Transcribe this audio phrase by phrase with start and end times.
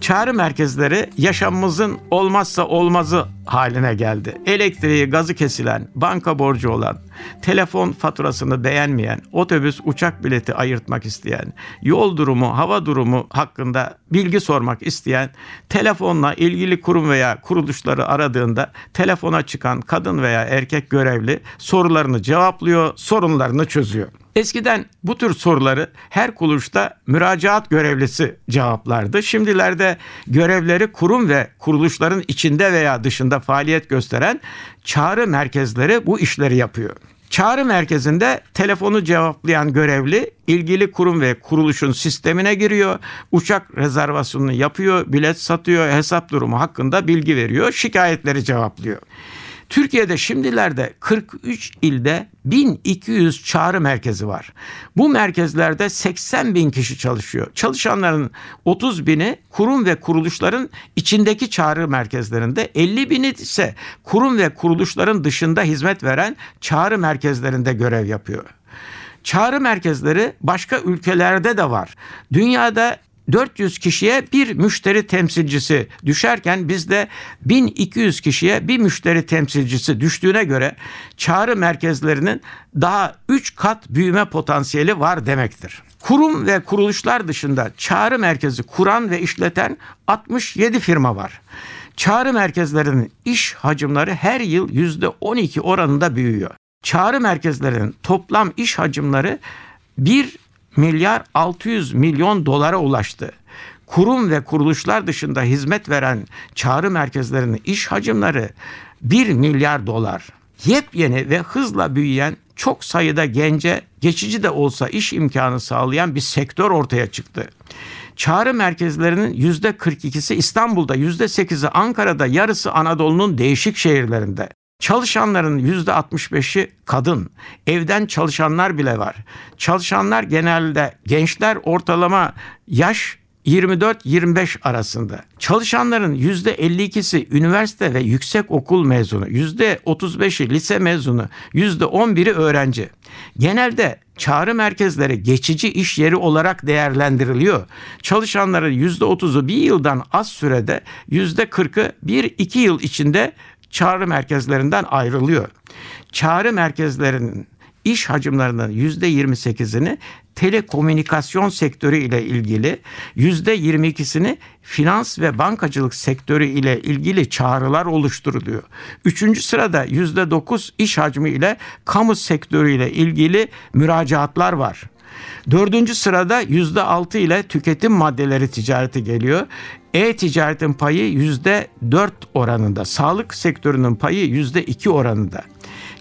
[0.00, 4.38] Çağrı merkezleri yaşamımızın olmazsa olmazı haline geldi.
[4.46, 6.98] Elektriği, gazı kesilen, banka borcu olan,
[7.42, 14.82] telefon faturasını beğenmeyen, otobüs, uçak bileti ayırtmak isteyen, yol durumu, hava durumu hakkında bilgi sormak
[14.86, 15.30] isteyen,
[15.68, 23.64] telefonla ilgili kurum veya kuruluşları aradığında telefona çıkan kadın veya erkek görevli sorularını cevaplıyor, sorunlarını
[23.64, 24.08] çözüyor.
[24.36, 29.22] Eskiden bu tür soruları her kuruluşta müracaat görevlisi cevaplardı.
[29.22, 34.40] Şimdilerde görevleri kurum ve kuruluşların içinde veya dışında faaliyet gösteren
[34.84, 36.96] çağrı merkezleri bu işleri yapıyor.
[37.30, 42.98] Çağrı merkezinde telefonu cevaplayan görevli ilgili kurum ve kuruluşun sistemine giriyor.
[43.32, 48.98] Uçak rezervasyonunu yapıyor, bilet satıyor, hesap durumu hakkında bilgi veriyor, şikayetleri cevaplıyor.
[49.70, 54.52] Türkiye'de şimdilerde 43 ilde 1200 çağrı merkezi var.
[54.96, 57.46] Bu merkezlerde 80 bin kişi çalışıyor.
[57.54, 58.30] Çalışanların
[58.64, 65.62] 30 bini kurum ve kuruluşların içindeki çağrı merkezlerinde 50 bini ise kurum ve kuruluşların dışında
[65.62, 68.44] hizmet veren çağrı merkezlerinde görev yapıyor.
[69.24, 71.94] Çağrı merkezleri başka ülkelerde de var.
[72.32, 72.96] Dünyada
[73.32, 77.08] 400 kişiye bir müşteri temsilcisi düşerken bizde
[77.42, 80.76] 1200 kişiye bir müşteri temsilcisi düştüğüne göre
[81.16, 82.42] çağrı merkezlerinin
[82.74, 85.82] daha 3 kat büyüme potansiyeli var demektir.
[86.00, 89.76] Kurum ve kuruluşlar dışında çağrı merkezi kuran ve işleten
[90.06, 91.40] 67 firma var.
[91.96, 96.50] Çağrı merkezlerinin iş hacimleri her yıl %12 oranında büyüyor.
[96.82, 99.38] Çağrı merkezlerinin toplam iş hacimleri
[99.98, 100.38] 1
[100.76, 103.32] milyar 600 milyon dolara ulaştı.
[103.86, 108.50] Kurum ve kuruluşlar dışında hizmet veren çağrı merkezlerinin iş hacimleri
[109.02, 110.28] 1 milyar dolar.
[110.64, 116.70] Yepyeni ve hızla büyüyen çok sayıda gence geçici de olsa iş imkanı sağlayan bir sektör
[116.70, 117.50] ortaya çıktı.
[118.16, 124.48] Çağrı merkezlerinin yüzde 42'si İstanbul'da, yüzde 8'i Ankara'da, yarısı Anadolu'nun değişik şehirlerinde.
[124.80, 127.30] Çalışanların yüzde 65'i kadın.
[127.66, 129.16] Evden çalışanlar bile var.
[129.58, 132.32] Çalışanlar genelde gençler ortalama
[132.66, 135.24] yaş 24-25 arasında.
[135.38, 142.90] Çalışanların %52'si üniversite ve yüksek okul mezunu, %35'i lise mezunu, %11'i öğrenci.
[143.38, 147.66] Genelde çağrı merkezleri geçici iş yeri olarak değerlendiriliyor.
[148.02, 150.80] Çalışanların %30'u bir yıldan az sürede,
[151.10, 153.32] %40'ı bir iki yıl içinde
[153.70, 155.48] çağrı merkezlerinden ayrılıyor.
[156.12, 157.46] Çağrı merkezlerinin
[157.84, 159.98] iş hacimlerinin %28'ini
[160.34, 162.80] telekomünikasyon sektörü ile ilgili,
[163.16, 168.62] %22'sini finans ve bankacılık sektörü ile ilgili çağrılar oluşturuluyor.
[169.04, 174.82] Üçüncü sırada %9 iş hacmi ile kamu sektörü ile ilgili müracaatlar var.
[175.50, 179.46] Dördüncü sırada yüzde altı ile tüketim maddeleri ticareti geliyor.
[179.94, 182.84] E-ticaretin payı yüzde dört oranında.
[182.84, 185.42] Sağlık sektörünün payı yüzde iki oranında.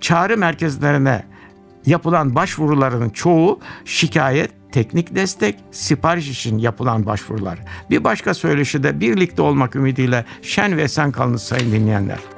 [0.00, 1.24] Çağrı merkezlerine
[1.86, 7.58] yapılan başvuruların çoğu şikayet, teknik destek, sipariş için yapılan başvurular.
[7.90, 12.37] Bir başka söyleşi de birlikte olmak ümidiyle şen ve esen kalınız sayın dinleyenler.